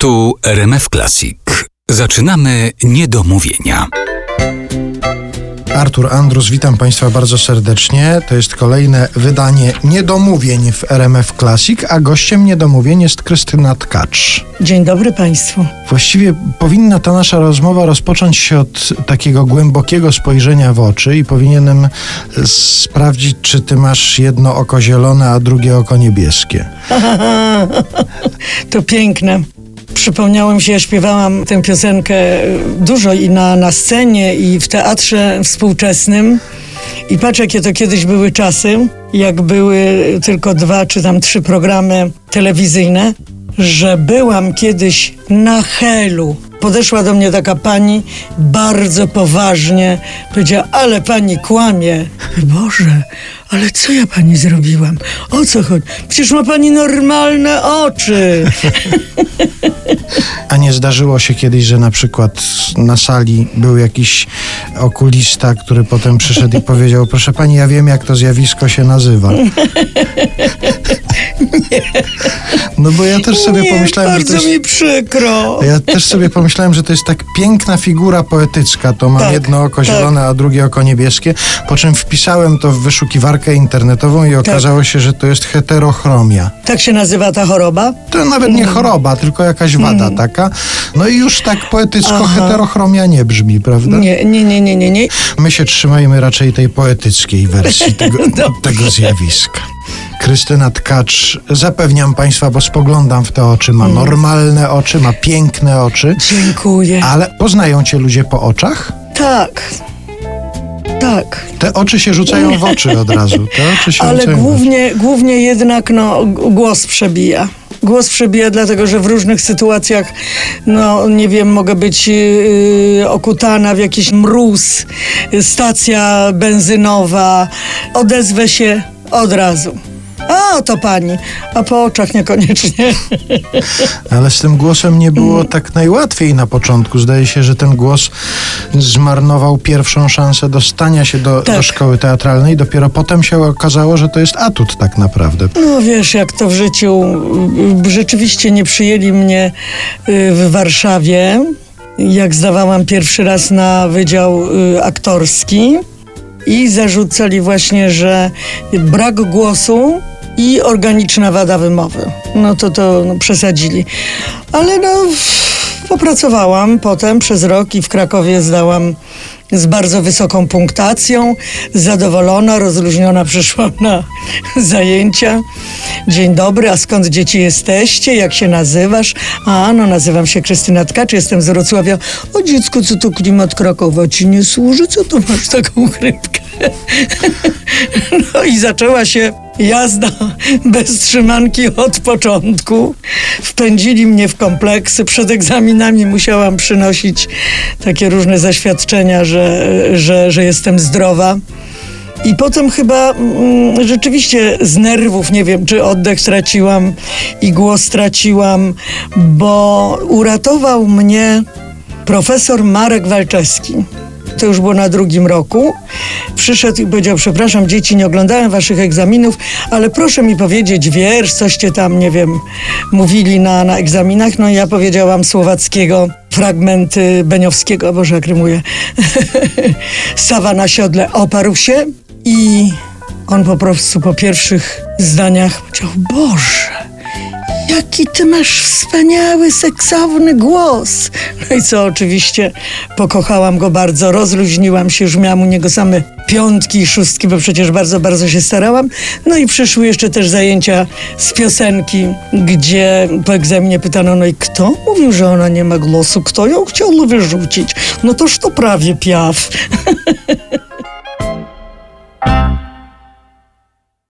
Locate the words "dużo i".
32.78-33.30